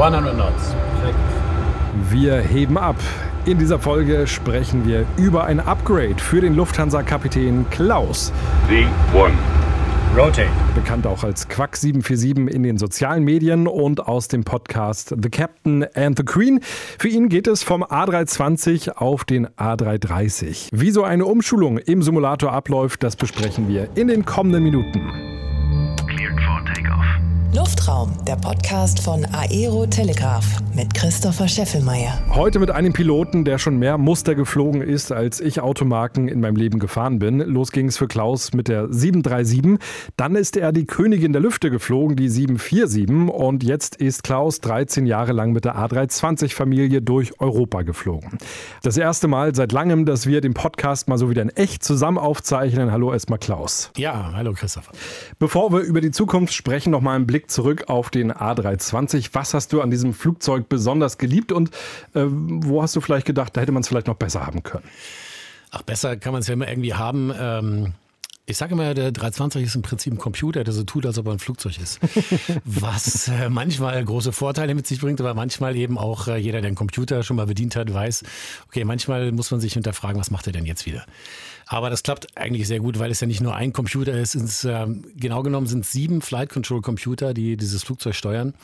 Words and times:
100 0.00 0.32
knots. 0.32 0.74
Wir 2.08 2.38
heben 2.38 2.78
ab. 2.78 2.94
In 3.46 3.58
dieser 3.58 3.80
Folge 3.80 4.28
sprechen 4.28 4.86
wir 4.86 5.04
über 5.16 5.44
ein 5.44 5.58
Upgrade 5.58 6.18
für 6.18 6.40
den 6.40 6.54
Lufthansa-Kapitän 6.54 7.66
Klaus. 7.70 8.32
V1. 8.68 9.32
Rotate. 10.16 10.48
Bekannt 10.76 11.04
auch 11.04 11.24
als 11.24 11.48
Quack 11.48 11.76
747 11.76 12.54
in 12.54 12.62
den 12.62 12.78
sozialen 12.78 13.24
Medien 13.24 13.66
und 13.66 14.06
aus 14.06 14.28
dem 14.28 14.44
Podcast 14.44 15.16
The 15.20 15.30
Captain 15.30 15.84
and 15.94 16.16
the 16.16 16.24
Queen. 16.24 16.60
Für 16.62 17.08
ihn 17.08 17.28
geht 17.28 17.48
es 17.48 17.64
vom 17.64 17.82
A320 17.82 18.92
auf 18.92 19.24
den 19.24 19.48
A330. 19.48 20.68
Wie 20.70 20.92
so 20.92 21.02
eine 21.02 21.26
Umschulung 21.26 21.78
im 21.78 22.02
Simulator 22.02 22.52
abläuft, 22.52 23.02
das 23.02 23.16
besprechen 23.16 23.68
wir 23.68 23.88
in 23.96 24.06
den 24.06 24.24
kommenden 24.24 24.62
Minuten. 24.62 25.37
Luftraum, 27.58 28.12
der 28.24 28.36
Podcast 28.36 29.00
von 29.00 29.24
Aero 29.32 29.84
Telegraph 29.84 30.46
mit 30.76 30.94
Christopher 30.94 31.48
Scheffelmeier. 31.48 32.22
Heute 32.30 32.60
mit 32.60 32.70
einem 32.70 32.92
Piloten, 32.92 33.44
der 33.44 33.58
schon 33.58 33.78
mehr 33.78 33.98
Muster 33.98 34.36
geflogen 34.36 34.80
ist, 34.80 35.10
als 35.10 35.40
ich 35.40 35.60
Automarken 35.60 36.28
in 36.28 36.40
meinem 36.40 36.54
Leben 36.54 36.78
gefahren 36.78 37.18
bin. 37.18 37.40
Los 37.40 37.72
ging 37.72 37.88
es 37.88 37.98
für 37.98 38.06
Klaus 38.06 38.52
mit 38.52 38.68
der 38.68 38.86
737. 38.92 39.76
Dann 40.16 40.36
ist 40.36 40.56
er 40.56 40.70
die 40.70 40.86
Königin 40.86 41.32
der 41.32 41.42
Lüfte 41.42 41.68
geflogen, 41.68 42.14
die 42.14 42.28
747. 42.28 43.28
Und 43.28 43.64
jetzt 43.64 43.96
ist 43.96 44.22
Klaus 44.22 44.60
13 44.60 45.04
Jahre 45.06 45.32
lang 45.32 45.50
mit 45.50 45.64
der 45.64 45.74
A320-Familie 45.78 47.02
durch 47.02 47.40
Europa 47.40 47.82
geflogen. 47.82 48.38
Das 48.84 48.96
erste 48.96 49.26
Mal 49.26 49.56
seit 49.56 49.72
langem, 49.72 50.06
dass 50.06 50.28
wir 50.28 50.40
den 50.40 50.54
Podcast 50.54 51.08
mal 51.08 51.18
so 51.18 51.28
wieder 51.28 51.42
in 51.42 51.50
echt 51.50 51.82
zusammen 51.82 52.18
aufzeichnen. 52.18 52.92
Hallo 52.92 53.12
erstmal 53.12 53.40
Klaus. 53.40 53.90
Ja, 53.96 54.30
hallo 54.32 54.52
Christopher. 54.52 54.92
Bevor 55.40 55.72
wir 55.72 55.80
über 55.80 56.00
die 56.00 56.12
Zukunft 56.12 56.54
sprechen, 56.54 56.92
noch 56.92 57.00
mal 57.00 57.16
einen 57.16 57.26
Blick 57.26 57.47
zurück 57.48 57.88
auf 57.88 58.10
den 58.10 58.32
A320. 58.32 59.30
Was 59.32 59.54
hast 59.54 59.72
du 59.72 59.80
an 59.80 59.90
diesem 59.90 60.14
Flugzeug 60.14 60.68
besonders 60.68 61.18
geliebt 61.18 61.52
und 61.52 61.70
äh, 62.14 62.24
wo 62.24 62.82
hast 62.82 62.94
du 62.96 63.00
vielleicht 63.00 63.26
gedacht, 63.26 63.56
da 63.56 63.60
hätte 63.60 63.72
man 63.72 63.80
es 63.80 63.88
vielleicht 63.88 64.06
noch 64.06 64.16
besser 64.16 64.46
haben 64.46 64.62
können? 64.62 64.84
Ach, 65.70 65.82
besser 65.82 66.16
kann 66.16 66.32
man 66.32 66.40
es 66.40 66.48
ja 66.48 66.54
immer 66.54 66.68
irgendwie 66.68 66.94
haben. 66.94 67.32
Ähm 67.38 67.92
ich 68.48 68.56
sage 68.56 68.72
immer, 68.72 68.94
der 68.94 69.12
320 69.12 69.62
ist 69.62 69.74
im 69.74 69.82
Prinzip 69.82 70.14
ein 70.14 70.18
Computer, 70.18 70.64
der 70.64 70.72
so 70.72 70.82
tut, 70.82 71.04
als 71.04 71.18
ob 71.18 71.26
er 71.26 71.32
ein 71.32 71.38
Flugzeug 71.38 71.78
ist. 71.78 72.00
Was 72.64 73.28
äh, 73.28 73.50
manchmal 73.50 74.02
große 74.02 74.32
Vorteile 74.32 74.74
mit 74.74 74.86
sich 74.86 75.00
bringt, 75.00 75.20
aber 75.20 75.34
manchmal 75.34 75.76
eben 75.76 75.98
auch 75.98 76.28
äh, 76.28 76.38
jeder, 76.38 76.62
der 76.62 76.68
einen 76.68 76.74
Computer 76.74 77.22
schon 77.22 77.36
mal 77.36 77.44
bedient 77.44 77.76
hat, 77.76 77.92
weiß, 77.92 78.24
okay, 78.66 78.84
manchmal 78.84 79.32
muss 79.32 79.50
man 79.50 79.60
sich 79.60 79.74
hinterfragen, 79.74 80.18
was 80.18 80.30
macht 80.30 80.46
er 80.46 80.54
denn 80.54 80.64
jetzt 80.64 80.86
wieder? 80.86 81.04
Aber 81.66 81.90
das 81.90 82.02
klappt 82.02 82.38
eigentlich 82.38 82.66
sehr 82.66 82.80
gut, 82.80 82.98
weil 82.98 83.10
es 83.10 83.20
ja 83.20 83.26
nicht 83.26 83.42
nur 83.42 83.54
ein 83.54 83.74
Computer 83.74 84.18
ist. 84.18 84.34
Ins, 84.34 84.64
äh, 84.64 84.86
genau 85.14 85.42
genommen 85.42 85.66
sind 85.66 85.84
es 85.84 85.92
sieben 85.92 86.22
Flight 86.22 86.48
Control 86.48 86.80
Computer, 86.80 87.34
die 87.34 87.58
dieses 87.58 87.82
Flugzeug 87.82 88.14
steuern. 88.14 88.54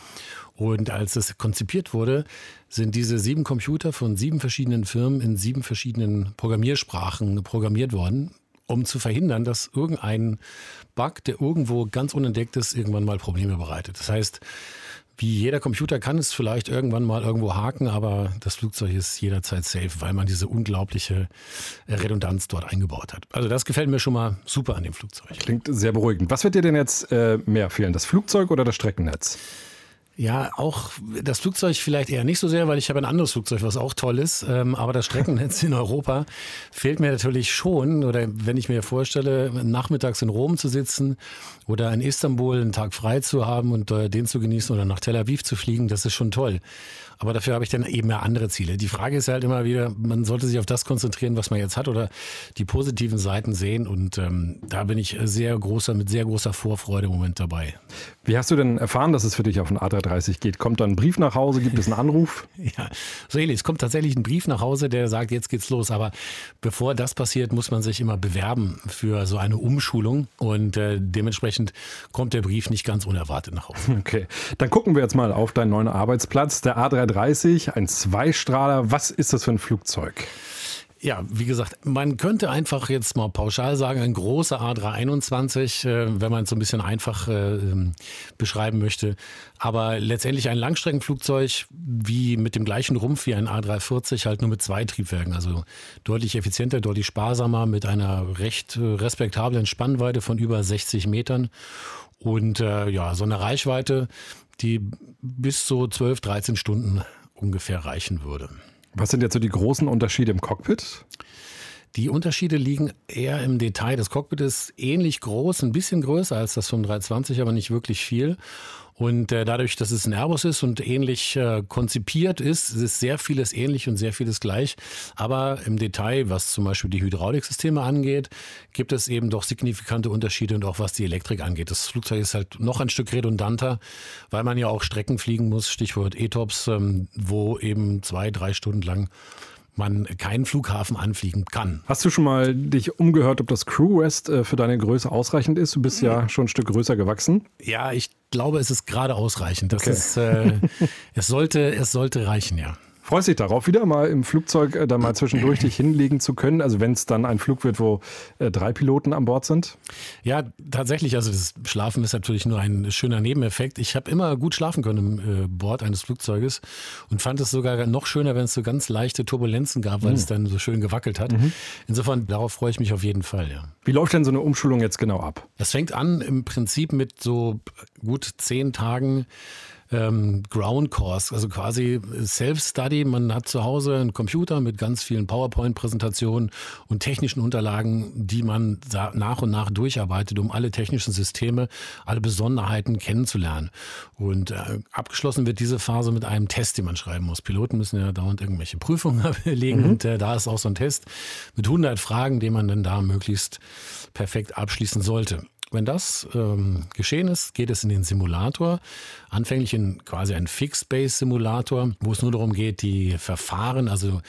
Und 0.57 0.89
als 0.89 1.15
es 1.17 1.37
konzipiert 1.37 1.93
wurde, 1.93 2.25
sind 2.71 2.95
diese 2.95 3.19
sieben 3.19 3.45
Computer 3.45 3.93
von 3.93 4.17
sieben 4.17 4.41
verschiedenen 4.41 4.87
Firmen 4.87 5.21
in 5.21 5.37
sieben 5.37 5.63
verschiedenen 5.63 6.33
Programmiersprachen 6.39 7.43
programmiert 7.43 7.93
worden, 7.93 8.31
um 8.67 8.85
zu 8.85 8.99
verhindern, 8.99 9.45
dass 9.45 9.71
irgendein 9.75 10.39
Bug, 10.95 11.23
der 11.25 11.41
irgendwo 11.41 11.87
ganz 11.87 12.15
unentdeckt 12.15 12.57
ist, 12.57 12.75
irgendwann 12.75 13.05
mal 13.05 13.19
Probleme 13.19 13.57
bereitet. 13.57 13.99
Das 13.99 14.09
heißt, 14.09 14.41
wie 15.17 15.39
jeder 15.39 15.61
Computer 15.61 16.01
kann 16.01 16.19
es 16.19 16.33
vielleicht 16.33 16.69
irgendwann 16.69 17.05
mal 17.05 17.23
irgendwo 17.23 17.55
haken, 17.55 17.87
aber 17.87 18.33
das 18.41 18.57
Flugzeug 18.57 18.93
ist 18.93 19.21
jederzeit 19.21 19.65
safe, 19.65 20.01
weil 20.01 20.13
man 20.13 20.27
diese 20.27 20.49
unglaubliche 20.49 21.29
Redundanz 21.89 22.49
dort 22.49 22.65
eingebaut 22.73 23.13
hat. 23.13 23.25
Also 23.31 23.49
das 23.49 23.65
gefällt 23.65 23.89
mir 23.89 24.01
schon 24.01 24.15
mal 24.15 24.39
super 24.45 24.77
an 24.77 24.83
dem 24.83 24.93
Flugzeug. 24.93 25.29
Klingt 25.39 25.69
sehr 25.71 25.93
beruhigend. 25.93 26.31
Was 26.31 26.43
wird 26.43 26.57
dir 26.57 26.63
denn 26.63 26.75
jetzt 26.75 27.13
äh, 27.13 27.39
mehr 27.47 27.71
fehlen, 27.71 27.93
das 27.93 28.05
Flugzeug 28.05 28.51
oder 28.51 28.65
das 28.65 28.75
Streckennetz? 28.75 29.39
Ja, 30.17 30.53
auch 30.57 30.93
das 31.23 31.41
Flugzeug 31.41 31.77
vielleicht 31.77 32.09
eher 32.09 32.23
nicht 32.23 32.39
so 32.39 32.47
sehr, 32.47 32.69
weil 32.69 32.79
ich 32.79 32.89
habe 32.89 33.01
ein 33.01 33.05
anderes 33.05 33.33
Flugzeug, 33.33 33.63
was 33.63 33.77
auch 33.77 33.95
toll 33.95 34.21
ist. 34.21 34.47
Ähm, 34.49 34.77
aber 34.77 34.93
das 34.93 35.07
Streckennetz 35.07 35.63
in 35.65 35.75
Europa 35.75 36.25
fehlt 36.71 37.01
mir 37.01 37.11
natürlich 37.11 37.53
schon. 37.53 38.05
Oder 38.05 38.29
wenn 38.29 38.57
ich 38.57 38.69
mir 38.69 38.85
vorstelle, 38.85 39.51
nachmittags 39.65 40.23
in 40.23 40.29
Rom 40.29 40.57
zu 40.57 40.69
sitzen 40.69 41.17
oder 41.67 41.93
in 41.93 42.01
Istanbul 42.01 42.61
einen 42.61 42.71
Tag 42.71 42.95
frei 42.95 43.21
zu 43.21 43.47
haben 43.47 43.73
und 43.73 43.91
äh, 43.91 44.09
den 44.09 44.27
zu 44.27 44.39
genießen 44.39 44.73
oder 44.73 44.85
nach 44.85 45.01
Tel 45.01 45.17
Aviv 45.17 45.43
zu 45.43 45.57
fliegen, 45.57 45.89
das 45.89 46.07
ist 46.07 46.15
schon 46.15 46.31
toll. 46.31 46.61
Aber 47.25 47.33
dafür 47.33 47.55
habe 47.55 47.65
ich 47.65 47.71
dann 47.71 47.87
eben 47.87 48.09
mehr 48.09 48.23
andere 48.23 48.51
Ziele. 48.51 48.77
Die 48.77 48.87
Frage 48.87 49.17
ist 49.17 49.29
halt 49.29 49.45
immer 49.45 49.65
wieder, 49.65 49.91
man 49.97 50.27
sollte 50.27 50.47
sich 50.47 50.59
auf 50.59 50.67
das 50.67 50.85
konzentrieren, 50.85 51.39
was 51.39 51.49
man 51.49 51.59
jetzt 51.59 51.79
hat 51.79 51.89
oder 51.89 52.11
die 52.59 52.67
positiven 52.67 53.17
Seiten 53.17 53.55
sehen. 53.55 53.87
Und 53.87 54.19
ähm, 54.19 54.57
da 54.69 54.85
bin 54.85 54.99
ich 54.99 55.17
sehr 55.23 55.59
großer, 55.59 55.95
mit 55.95 56.11
sehr 56.11 56.27
großer 56.27 56.53
Vorfreude 56.53 57.07
im 57.07 57.13
Moment 57.13 57.41
dabei. 57.41 57.77
Wie 58.25 58.37
hast 58.37 58.51
du 58.51 58.57
denn 58.57 58.77
erfahren, 58.77 59.15
dass 59.15 59.25
es 59.25 59.35
für 59.35 59.43
dich 59.43 59.59
auf 59.59 59.69
den 59.69 59.79
A330 59.79 60.39
geht? 60.39 60.59
Kommt 60.59 60.81
da 60.81 60.85
ein 60.85 60.97
Brief 60.97 61.19
nach 61.19 61.35
Hause? 61.35 61.63
Gibt 61.63 61.79
es 61.79 61.87
einen 61.87 61.99
Anruf? 61.99 62.47
ja, 62.59 62.91
so 63.29 63.39
ähnlich. 63.39 63.57
Es 63.57 63.65
kommt 63.65 63.81
tatsächlich 63.81 64.17
ein 64.17 64.23
Brief 64.23 64.47
nach 64.47 64.61
Hause, 64.61 64.91
der 64.91 65.09
sagt, 65.09 65.31
jetzt 65.31 65.49
geht's 65.49 65.71
los. 65.71 65.91
Aber 65.91 66.11
bevor 66.61 66.95
das 66.95 67.15
passiert, 67.15 67.55
muss 67.55 67.71
man 67.71 67.81
sich 67.81 68.03
immer 68.03 68.19
bewerben 68.19 68.83
für 68.87 69.25
so 69.25 69.39
eine 69.39 69.57
Umschulung. 69.57 70.29
Und 70.37 70.77
äh, 70.77 70.99
dementsprechend 71.01 71.73
kommt 72.13 72.35
der 72.35 72.43
Brief 72.43 72.69
nicht 72.69 72.85
ganz 72.85 73.07
unerwartet 73.07 73.55
nach 73.55 73.71
Hause. 73.71 73.95
Okay, 74.05 74.27
dann 74.59 74.69
gucken 74.69 74.95
wir 74.95 75.03
jetzt 75.03 75.15
mal 75.15 75.33
auf 75.33 75.53
deinen 75.53 75.71
neuen 75.71 75.89
Arbeitsplatz. 75.89 76.61
Der 76.61 76.77
A330, 76.77 77.14
ein 77.17 77.89
Zweistrahler. 77.89 78.91
Was 78.91 79.11
ist 79.11 79.33
das 79.33 79.45
für 79.45 79.53
ein 79.53 79.59
Flugzeug? 79.59 80.27
Ja, 81.05 81.23
wie 81.29 81.45
gesagt, 81.45 81.85
man 81.85 82.17
könnte 82.17 82.49
einfach 82.49 82.89
jetzt 82.89 83.15
mal 83.15 83.29
pauschal 83.29 83.77
sagen, 83.77 84.01
ein 84.01 84.15
großer 84.15 84.59
A321, 84.59 85.87
äh, 85.87 86.19
wenn 86.19 86.33
man 86.33 86.45
es 86.45 86.49
so 86.49 86.57
ein 86.57 86.59
bisschen 86.59 86.81
einfach 86.81 87.29
äh, 87.29 87.57
ähm, 87.57 87.93
beschreiben 88.39 88.79
möchte. 88.79 89.15
Aber 89.59 90.01
letztendlich 90.01 90.49
ein 90.49 90.57
Langstreckenflugzeug 90.57 91.67
wie 91.69 92.39
mit 92.39 92.55
dem 92.55 92.65
gleichen 92.65 92.97
Rumpf 92.97 93.27
wie 93.27 93.35
ein 93.35 93.49
A340, 93.49 94.25
halt 94.25 94.41
nur 94.41 94.49
mit 94.49 94.63
zwei 94.63 94.87
Triebwerken. 94.87 95.35
Also 95.35 95.65
deutlich 96.05 96.37
effizienter, 96.37 96.81
deutlich 96.81 97.05
sparsamer, 97.05 97.67
mit 97.67 97.85
einer 97.85 98.39
recht 98.39 98.77
äh, 98.77 98.81
respektablen 98.81 99.67
Spannweite 99.67 100.23
von 100.23 100.39
über 100.39 100.65
60 100.65 101.07
Metern. 101.07 101.51
Und 102.19 102.61
äh, 102.61 102.89
ja, 102.89 103.15
so 103.15 103.25
eine 103.25 103.39
Reichweite, 103.39 104.09
die 104.57 104.81
bis 105.21 105.67
so 105.67 105.87
12, 105.87 106.21
13 106.21 106.57
Stunden 106.57 107.03
ungefähr 107.35 107.85
reichen 107.85 108.23
würde. 108.23 108.49
Was 108.95 109.11
sind 109.11 109.23
jetzt 109.23 109.33
so 109.33 109.39
die 109.39 109.49
großen 109.49 109.89
Unterschiede 109.89 110.31
im 110.31 110.41
Cockpit? 110.41 111.05
Die 111.97 112.09
Unterschiede 112.09 112.57
liegen 112.57 112.93
eher 113.07 113.43
im 113.45 113.59
Detail. 113.59 113.95
Das 113.95 114.11
Cockpit 114.11 114.41
ist 114.41 114.73
ähnlich 114.77 115.21
groß, 115.21 115.63
ein 115.63 115.71
bisschen 115.71 116.01
größer 116.01 116.37
als 116.37 116.55
das 116.55 116.69
vom 116.69 116.83
320, 116.83 117.41
aber 117.41 117.53
nicht 117.53 117.71
wirklich 117.71 118.05
viel. 118.05 118.37
Und 118.95 119.33
äh, 119.33 119.45
dadurch, 119.45 119.77
dass 119.77 119.91
es 119.91 120.07
ein 120.07 120.13
Airbus 120.13 120.45
ist 120.45 120.63
und 120.63 120.85
ähnlich 120.85 121.35
äh, 121.37 121.63
konzipiert 121.67 122.41
ist, 122.41 122.71
ist 122.71 123.01
sehr 123.01 123.19
vieles 123.19 123.53
ähnlich 123.53 123.89
und 123.89 123.97
sehr 123.97 124.13
vieles 124.13 124.41
gleich. 124.41 124.77
Aber 125.15 125.61
im 125.67 125.79
Detail, 125.79 126.31
was 126.31 126.53
zum 126.53 126.65
Beispiel 126.65 126.91
die 126.91 127.03
Hydrauliksysteme 127.03 127.81
angeht, 127.81 128.29
gibt 128.73 128.93
es 128.93 129.07
eben 129.07 129.31
doch 129.31 129.45
signifikante 129.45 130.11
Unterschiede 130.11 130.55
und 130.57 130.65
auch 130.65 130.79
was 130.79 130.93
die 130.93 131.05
Elektrik 131.05 131.43
angeht. 131.43 131.71
Das 131.71 131.89
Flugzeug 131.89 132.21
ist 132.21 132.35
halt 132.35 132.61
noch 132.61 132.81
ein 132.81 132.89
Stück 132.89 133.13
redundanter, 133.13 133.79
weil 134.31 134.45
man 134.45 134.59
ja 134.59 134.69
auch 134.69 134.83
Strecken 134.83 135.19
fliegen 135.19 135.49
muss, 135.49 135.69
Stichwort 135.69 136.15
ETOPS, 136.15 136.69
ähm, 136.69 137.09
wo 137.15 137.59
eben 137.59 138.03
zwei, 138.03 138.31
drei 138.31 138.53
Stunden 138.53 138.83
lang 138.83 139.09
man 139.79 140.07
keinen 140.19 140.45
Flughafen 140.45 140.97
anfliegen 140.97 141.45
kann. 141.45 141.83
Hast 141.87 142.05
du 142.05 142.11
schon 142.11 142.25
mal 142.25 142.55
dich 142.55 142.99
umgehört, 142.99 143.41
ob 143.41 143.49
das 143.49 143.67
Crew 143.67 144.01
Rest 144.01 144.29
äh, 144.29 144.45
für 144.45 144.57
deine 144.57 144.79
Größe 144.79 145.11
ausreichend 145.11 145.59
ist? 145.59 145.75
Du 145.77 145.83
bist 145.83 146.03
ja 146.03 146.29
schon 146.29 146.45
ein 146.45 146.49
Stück 146.49 146.67
größer 146.67 146.97
gewachsen. 146.97 147.47
Ja, 147.61 147.93
ich 147.93 148.11
glaube, 148.31 148.59
es 148.59 148.71
ist 148.71 148.87
gerade 148.87 149.15
ausreichend. 149.15 149.73
Das 149.73 149.83
okay. 149.83 149.91
ist, 149.91 150.17
äh, 150.17 150.59
es, 151.15 151.27
sollte, 151.27 151.75
es 151.75 151.93
sollte 151.93 152.27
reichen, 152.27 152.59
ja. 152.59 152.75
Freust 153.05 153.29
dich 153.29 153.37
darauf, 153.37 153.67
wieder 153.67 153.85
mal 153.85 154.09
im 154.09 154.25
Flugzeug 154.25 154.77
äh, 154.77 154.87
da 154.87 154.97
mal 154.97 155.15
zwischendurch 155.15 155.59
dich 155.59 155.77
hinlegen 155.77 156.21
zu 156.21 156.33
können? 156.33 156.63
Also 156.63 156.81
wenn 156.81 156.93
es 156.93 157.05
dann 157.05 157.27
ein 157.27 157.39
Flug 157.39 157.63
wird, 157.63 157.79
wo 157.79 158.01
äh, 158.39 158.51
drei 158.51 158.73
Piloten 158.73 159.13
an 159.13 159.27
Bord 159.27 159.45
sind? 159.45 159.77
Ja, 160.23 160.45
tatsächlich. 160.71 161.15
Also 161.15 161.31
das 161.31 161.53
Schlafen 161.67 162.03
ist 162.03 162.15
natürlich 162.15 162.47
nur 162.47 162.59
ein 162.59 162.91
schöner 162.91 163.21
Nebeneffekt. 163.21 163.79
Ich 163.79 163.95
habe 163.95 164.11
immer 164.11 164.39
gut 164.39 164.55
schlafen 164.55 164.83
können 164.83 165.19
im 165.19 165.45
äh, 165.45 165.47
Bord 165.49 165.83
eines 165.83 166.01
Flugzeuges 166.01 166.63
und 167.11 167.21
fand 167.21 167.41
es 167.41 167.51
sogar 167.51 167.87
noch 167.87 168.07
schöner, 168.07 168.35
wenn 168.35 168.45
es 168.45 168.55
so 168.55 168.63
ganz 168.63 168.89
leichte 168.89 169.27
Turbulenzen 169.27 169.83
gab, 169.83 170.03
weil 170.03 170.13
mhm. 170.13 170.17
es 170.17 170.25
dann 170.25 170.47
so 170.47 170.59
schön 170.59 170.81
gewackelt 170.81 171.21
hat. 171.21 171.33
Mhm. 171.33 171.53
Insofern, 171.87 172.27
darauf 172.27 172.55
freue 172.55 172.71
ich 172.71 172.81
mich 172.81 172.95
auf 172.95 173.05
jeden 173.05 173.23
Fall, 173.23 173.51
ja. 173.51 173.65
Wie 173.85 173.93
läuft 173.93 174.15
denn 174.15 174.25
so 174.25 174.31
eine 174.31 174.41
Umschulung 174.41 174.81
jetzt 174.81 174.97
genau 174.97 175.21
ab? 175.21 175.47
Das 175.59 175.73
fängt 175.73 175.93
an 175.93 176.23
im 176.23 176.47
Prinzip 176.47 176.95
mit 176.95 177.23
so 177.23 177.61
gut 178.03 178.31
zehn 178.39 178.73
Tagen 178.73 179.27
ähm, 179.95 180.43
Ground 180.51 180.91
Course, 180.91 181.35
also 181.35 181.49
quasi 181.49 182.01
Self-Study. 182.23 183.05
Man 183.05 183.35
hat 183.35 183.49
zu 183.49 183.65
Hause 183.65 183.97
einen 183.97 184.13
Computer 184.13 184.61
mit 184.61 184.79
ganz 184.79 185.03
vielen 185.03 185.27
PowerPoint-Präsentationen 185.27 186.51
und 186.89 187.01
technischen 187.01 187.41
Unterlagen, 187.41 188.13
die 188.15 188.43
man 188.43 188.79
nach 189.15 189.43
und 189.43 189.51
nach 189.51 189.71
durcharbeitet, 189.71 190.39
um 190.39 190.51
alle 190.51 190.71
technischen 190.71 191.13
Systeme, 191.13 191.69
alle 192.05 192.21
Besonderheiten 192.21 192.99
kennenzulernen. 192.99 193.71
Und 194.17 194.51
äh, 194.51 194.81
abgeschlossen 194.93 195.47
wird 195.47 195.61
diese 195.61 195.79
Phase 195.79 196.13
mit 196.13 196.25
einem 196.25 196.49
Test, 196.49 196.79
den 196.79 196.85
man 196.85 196.97
schreiben 196.97 197.27
muss. 197.27 197.43
Piloten 197.43 197.79
müssen 197.79 198.01
ja 198.01 198.13
dauernd 198.13 198.41
irgendwelche 198.41 198.79
Prüfungen 198.79 199.25
legen 199.45 199.83
mhm. 199.83 199.91
und 199.91 200.05
äh, 200.05 200.19
da 200.19 200.35
ist 200.35 200.49
auch 200.49 200.59
so 200.59 200.69
ein 200.69 200.75
Test 200.75 201.07
mit 201.57 201.67
100 201.67 201.99
Fragen, 201.99 202.41
den 202.41 202.53
man 202.53 202.69
dann 202.69 202.83
da 202.83 203.01
möglichst 203.01 203.61
perfekt 204.13 204.59
abschließen 204.59 205.03
sollte. 205.03 205.45
Wenn 205.75 205.85
das 205.85 206.27
ähm, 206.35 206.85
geschehen 206.95 207.29
ist, 207.29 207.55
geht 207.55 207.71
es 207.71 207.83
in 207.83 207.91
den 207.91 208.05
Simulator. 208.05 208.81
Anfänglich 209.29 209.75
in 209.75 210.05
quasi 210.05 210.35
einen 210.35 210.47
Fixed-Base-Simulator, 210.47 211.93
wo 212.01 212.13
es 212.13 212.23
nur 212.23 212.33
darum 212.33 212.53
geht, 212.53 212.83
die 212.83 213.19
Verfahren, 213.19 213.89
also 213.89 214.23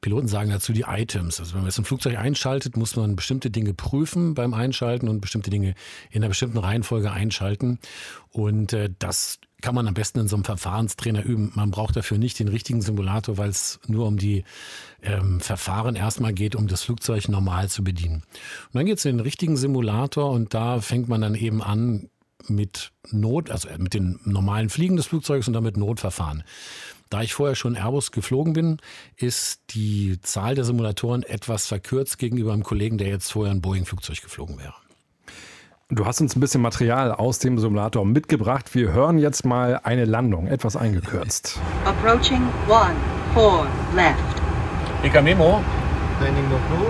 Piloten 0.00 0.28
sagen 0.28 0.50
dazu 0.50 0.72
die 0.72 0.84
Items. 0.86 1.40
Also 1.40 1.54
wenn 1.54 1.60
man 1.60 1.68
jetzt 1.68 1.78
ein 1.78 1.84
Flugzeug 1.84 2.16
einschaltet, 2.18 2.76
muss 2.76 2.96
man 2.96 3.16
bestimmte 3.16 3.50
Dinge 3.50 3.74
prüfen 3.74 4.34
beim 4.34 4.54
Einschalten 4.54 5.08
und 5.08 5.20
bestimmte 5.20 5.50
Dinge 5.50 5.74
in 6.10 6.22
einer 6.22 6.28
bestimmten 6.28 6.58
Reihenfolge 6.58 7.10
einschalten. 7.10 7.78
Und 8.30 8.72
äh, 8.72 8.90
das 8.98 9.38
kann 9.62 9.74
man 9.74 9.88
am 9.88 9.94
besten 9.94 10.20
in 10.20 10.28
so 10.28 10.36
einem 10.36 10.44
Verfahrenstrainer 10.44 11.24
üben. 11.24 11.52
Man 11.54 11.70
braucht 11.70 11.96
dafür 11.96 12.18
nicht 12.18 12.38
den 12.38 12.48
richtigen 12.48 12.82
Simulator, 12.82 13.38
weil 13.38 13.48
es 13.48 13.80
nur 13.86 14.06
um 14.06 14.18
die 14.18 14.44
ähm, 15.02 15.40
Verfahren 15.40 15.96
erstmal 15.96 16.34
geht, 16.34 16.54
um 16.54 16.68
das 16.68 16.82
Flugzeug 16.82 17.28
normal 17.28 17.68
zu 17.68 17.82
bedienen. 17.82 18.16
Und 18.16 18.74
dann 18.74 18.86
geht 18.86 18.98
es 18.98 19.04
in 19.04 19.16
den 19.16 19.24
richtigen 19.24 19.56
Simulator 19.56 20.30
und 20.30 20.52
da 20.52 20.80
fängt 20.80 21.08
man 21.08 21.22
dann 21.22 21.34
eben 21.34 21.62
an 21.62 22.10
mit 22.48 22.92
Not, 23.10 23.50
also 23.50 23.68
mit 23.78 23.94
den 23.94 24.18
normalen 24.24 24.68
Fliegen 24.68 24.96
des 24.96 25.06
Flugzeugs 25.06 25.46
und 25.46 25.54
damit 25.54 25.76
Notverfahren. 25.76 26.42
Da 27.08 27.22
ich 27.22 27.34
vorher 27.34 27.54
schon 27.54 27.76
Airbus 27.76 28.10
geflogen 28.10 28.54
bin, 28.54 28.78
ist 29.16 29.60
die 29.70 30.18
Zahl 30.22 30.54
der 30.54 30.64
Simulatoren 30.64 31.22
etwas 31.22 31.66
verkürzt 31.66 32.18
gegenüber 32.18 32.52
einem 32.52 32.62
Kollegen, 32.64 32.96
der 32.96 33.08
jetzt 33.08 33.32
vorher 33.32 33.52
ein 33.52 33.60
Boeing-Flugzeug 33.60 34.22
geflogen 34.22 34.58
wäre. 34.58 34.74
Du 35.94 36.06
hast 36.06 36.22
uns 36.22 36.34
ein 36.34 36.40
bisschen 36.40 36.62
Material 36.62 37.12
aus 37.12 37.38
dem 37.38 37.58
Simulator 37.58 38.06
mitgebracht. 38.06 38.74
Wir 38.74 38.94
hören 38.94 39.18
jetzt 39.18 39.44
mal 39.44 39.78
eine 39.82 40.06
Landung, 40.06 40.46
etwas 40.46 40.74
eingekürzt. 40.74 41.60
Approaching 41.84 42.40
one, 42.66 42.94
four, 43.34 43.66
left. 43.94 44.16
Ika 45.04 45.20
Memo, 45.20 45.60
Landing 46.18 46.48
no 46.48 46.56
crew. 46.68 46.88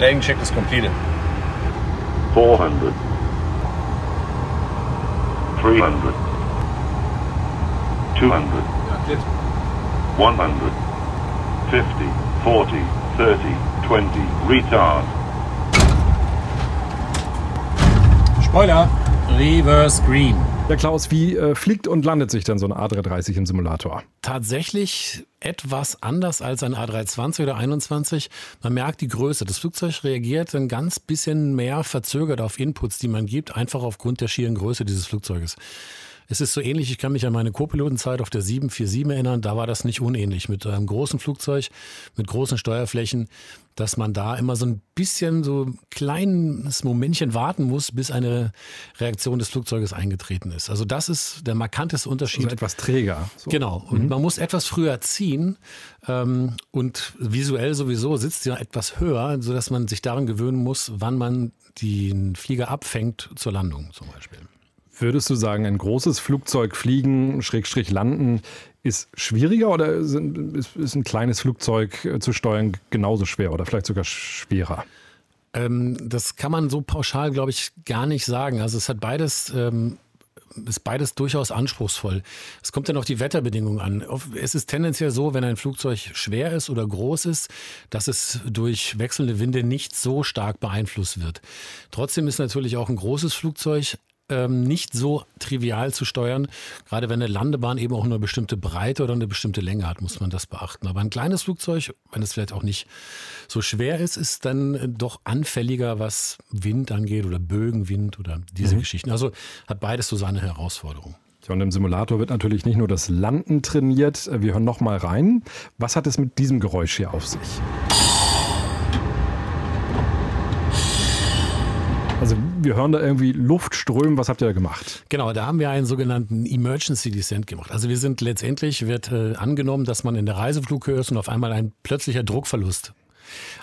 landing 0.00 0.20
check 0.20 0.36
is 0.42 0.52
completed. 0.52 0.90
400, 2.34 2.92
300, 5.62 6.12
200, 8.18 8.64
100, 10.18 10.72
50, 11.70 11.86
40, 12.42 12.82
30, 13.16 13.38
20, 13.86 14.20
retard. 14.48 15.04
Spoiler, 18.54 18.88
reverse 19.36 20.00
green. 20.04 20.36
Ja, 20.68 20.76
Klaus, 20.76 21.10
wie 21.10 21.34
äh, 21.34 21.56
fliegt 21.56 21.88
und 21.88 22.04
landet 22.04 22.30
sich 22.30 22.44
denn 22.44 22.56
so 22.56 22.66
ein 22.66 22.72
A330 22.72 23.36
im 23.36 23.46
Simulator? 23.46 24.04
Tatsächlich 24.22 25.26
etwas 25.40 26.00
anders 26.04 26.40
als 26.40 26.62
ein 26.62 26.76
A320 26.76 27.42
oder 27.42 27.56
21. 27.56 28.30
Man 28.62 28.74
merkt 28.74 29.00
die 29.00 29.08
Größe. 29.08 29.44
Das 29.44 29.58
Flugzeug 29.58 30.04
reagiert 30.04 30.54
ein 30.54 30.68
ganz 30.68 31.00
bisschen 31.00 31.56
mehr 31.56 31.82
verzögert 31.82 32.40
auf 32.40 32.60
Inputs, 32.60 33.00
die 33.00 33.08
man 33.08 33.26
gibt, 33.26 33.56
einfach 33.56 33.82
aufgrund 33.82 34.20
der 34.20 34.28
schieren 34.28 34.54
Größe 34.54 34.84
dieses 34.84 35.06
Flugzeuges. 35.06 35.56
Es 36.28 36.40
ist 36.40 36.52
so 36.52 36.60
ähnlich, 36.60 36.90
ich 36.90 36.98
kann 36.98 37.12
mich 37.12 37.26
an 37.26 37.32
meine 37.32 37.52
Co-Pilotenzeit 37.52 38.20
auf 38.20 38.30
der 38.30 38.42
747 38.42 39.10
erinnern, 39.10 39.40
da 39.40 39.56
war 39.56 39.66
das 39.66 39.84
nicht 39.84 40.00
unähnlich 40.00 40.48
mit 40.48 40.66
einem 40.66 40.86
großen 40.86 41.18
Flugzeug, 41.18 41.68
mit 42.16 42.26
großen 42.26 42.58
Steuerflächen, 42.58 43.28
dass 43.74 43.96
man 43.96 44.12
da 44.12 44.36
immer 44.36 44.56
so 44.56 44.66
ein 44.66 44.80
bisschen 44.94 45.42
so 45.42 45.64
ein 45.64 45.78
kleines 45.90 46.84
Momentchen 46.84 47.34
warten 47.34 47.64
muss, 47.64 47.92
bis 47.92 48.10
eine 48.10 48.52
Reaktion 48.98 49.38
des 49.38 49.48
Flugzeuges 49.48 49.92
eingetreten 49.92 50.52
ist. 50.52 50.70
Also 50.70 50.84
das 50.84 51.08
ist 51.08 51.46
der 51.46 51.54
markanteste 51.54 52.08
Unterschied. 52.08 52.44
Also 52.44 52.54
etwas 52.54 52.76
träger. 52.76 53.30
So. 53.36 53.50
Genau. 53.50 53.84
Und 53.90 54.08
man 54.08 54.22
muss 54.22 54.38
etwas 54.38 54.66
früher 54.66 55.00
ziehen 55.00 55.58
ähm, 56.06 56.56
und 56.70 57.14
visuell 57.18 57.74
sowieso 57.74 58.16
sitzt 58.16 58.46
ja 58.46 58.56
etwas 58.56 59.00
höher, 59.00 59.42
sodass 59.42 59.70
man 59.70 59.88
sich 59.88 60.02
daran 60.02 60.26
gewöhnen 60.26 60.62
muss, 60.62 60.92
wann 60.94 61.18
man 61.18 61.52
den 61.82 62.36
Flieger 62.36 62.68
abfängt 62.68 63.30
zur 63.34 63.52
Landung 63.52 63.90
zum 63.92 64.06
Beispiel. 64.08 64.38
Würdest 64.98 65.28
du 65.30 65.34
sagen, 65.34 65.66
ein 65.66 65.78
großes 65.78 66.18
Flugzeug 66.18 66.76
fliegen, 66.76 67.42
Schrägstrich 67.42 67.90
landen, 67.90 68.42
ist 68.82 69.08
schwieriger 69.14 69.70
oder 69.70 69.92
ist 69.94 70.14
ein 70.14 71.04
kleines 71.04 71.40
Flugzeug 71.40 72.04
äh, 72.04 72.18
zu 72.18 72.32
steuern 72.32 72.76
genauso 72.90 73.24
schwer 73.24 73.52
oder 73.52 73.64
vielleicht 73.66 73.86
sogar 73.86 74.04
schwerer? 74.04 74.84
Ähm, 75.54 75.96
das 76.00 76.36
kann 76.36 76.52
man 76.52 76.68
so 76.68 76.82
pauschal, 76.82 77.30
glaube 77.30 77.50
ich, 77.50 77.72
gar 77.86 78.06
nicht 78.06 78.26
sagen. 78.26 78.60
Also 78.60 78.76
es 78.76 78.88
hat 78.88 79.00
beides. 79.00 79.52
Ähm 79.54 79.98
ist 80.66 80.84
beides 80.84 81.14
durchaus 81.14 81.50
anspruchsvoll. 81.50 82.22
Es 82.62 82.70
kommt 82.70 82.88
dann 82.88 82.96
auf 82.96 83.04
die 83.04 83.18
Wetterbedingungen 83.18 83.80
an. 83.80 84.06
Es 84.40 84.54
ist 84.54 84.66
tendenziell 84.66 85.10
so, 85.10 85.34
wenn 85.34 85.42
ein 85.42 85.56
Flugzeug 85.56 85.98
schwer 86.14 86.52
ist 86.52 86.70
oder 86.70 86.86
groß 86.86 87.26
ist, 87.26 87.50
dass 87.90 88.08
es 88.08 88.40
durch 88.48 88.98
wechselnde 88.98 89.40
Winde 89.40 89.64
nicht 89.64 89.96
so 89.96 90.22
stark 90.22 90.60
beeinflusst 90.60 91.20
wird. 91.20 91.40
Trotzdem 91.90 92.28
ist 92.28 92.38
natürlich 92.38 92.76
auch 92.76 92.88
ein 92.88 92.96
großes 92.96 93.34
Flugzeug 93.34 93.96
ähm, 94.28 94.62
nicht 94.62 94.94
so 94.94 95.24
trivial 95.38 95.92
zu 95.92 96.04
steuern. 96.04 96.48
Gerade 96.88 97.08
wenn 97.08 97.22
eine 97.22 97.30
Landebahn 97.30 97.78
eben 97.78 97.94
auch 97.94 98.04
eine 98.04 98.18
bestimmte 98.18 98.56
Breite 98.56 99.04
oder 99.04 99.12
eine 99.12 99.26
bestimmte 99.26 99.60
Länge 99.60 99.88
hat, 99.88 100.00
muss 100.00 100.20
man 100.20 100.30
das 100.30 100.46
beachten. 100.46 100.86
Aber 100.86 101.00
ein 101.00 101.10
kleines 101.10 101.42
Flugzeug, 101.42 101.94
wenn 102.12 102.22
es 102.22 102.32
vielleicht 102.32 102.52
auch 102.52 102.62
nicht 102.62 102.86
so 103.48 103.60
schwer 103.60 103.98
ist, 103.98 104.16
ist 104.16 104.44
dann 104.44 104.94
doch 104.96 105.20
anfälliger, 105.24 105.98
was 105.98 106.38
Wind 106.50 106.90
angeht 106.92 107.26
oder 107.26 107.38
Bögenwind 107.38 108.18
oder 108.18 108.40
diese 108.52 108.76
mhm. 108.76 108.80
Geschichten. 108.80 109.10
Also 109.10 109.32
hat 109.66 109.80
beides 109.80 110.08
so 110.08 110.16
seine 110.16 110.40
Herausforderungen. 110.40 111.16
Ja, 111.46 111.52
und 111.52 111.60
im 111.60 111.70
Simulator 111.70 112.18
wird 112.18 112.30
natürlich 112.30 112.64
nicht 112.64 112.76
nur 112.76 112.88
das 112.88 113.10
Landen 113.10 113.60
trainiert. 113.60 114.30
Wir 114.32 114.54
hören 114.54 114.64
noch 114.64 114.80
mal 114.80 114.96
rein. 114.96 115.42
Was 115.76 115.94
hat 115.94 116.06
es 116.06 116.16
mit 116.16 116.38
diesem 116.38 116.58
Geräusch 116.58 116.96
hier 116.96 117.12
auf 117.12 117.26
sich? 117.26 117.40
Also 122.20 122.36
wir 122.64 122.76
hören 122.76 122.92
da 122.92 123.00
irgendwie 123.00 123.32
Luft 123.32 123.74
strömen. 123.74 124.18
Was 124.18 124.28
habt 124.28 124.42
ihr 124.42 124.46
da 124.46 124.52
gemacht? 124.52 125.04
Genau, 125.08 125.32
da 125.32 125.46
haben 125.46 125.58
wir 125.58 125.70
einen 125.70 125.86
sogenannten 125.86 126.46
Emergency 126.46 127.10
Descent 127.10 127.46
gemacht. 127.46 127.70
Also 127.70 127.88
wir 127.88 127.98
sind 127.98 128.20
letztendlich, 128.20 128.86
wird 128.86 129.12
äh, 129.12 129.34
angenommen, 129.34 129.84
dass 129.84 130.04
man 130.04 130.16
in 130.16 130.26
der 130.26 130.36
Reiseflughöhe 130.36 130.96
ist 130.96 131.10
und 131.10 131.18
auf 131.18 131.28
einmal 131.28 131.52
ein 131.52 131.72
plötzlicher 131.82 132.22
Druckverlust 132.22 132.94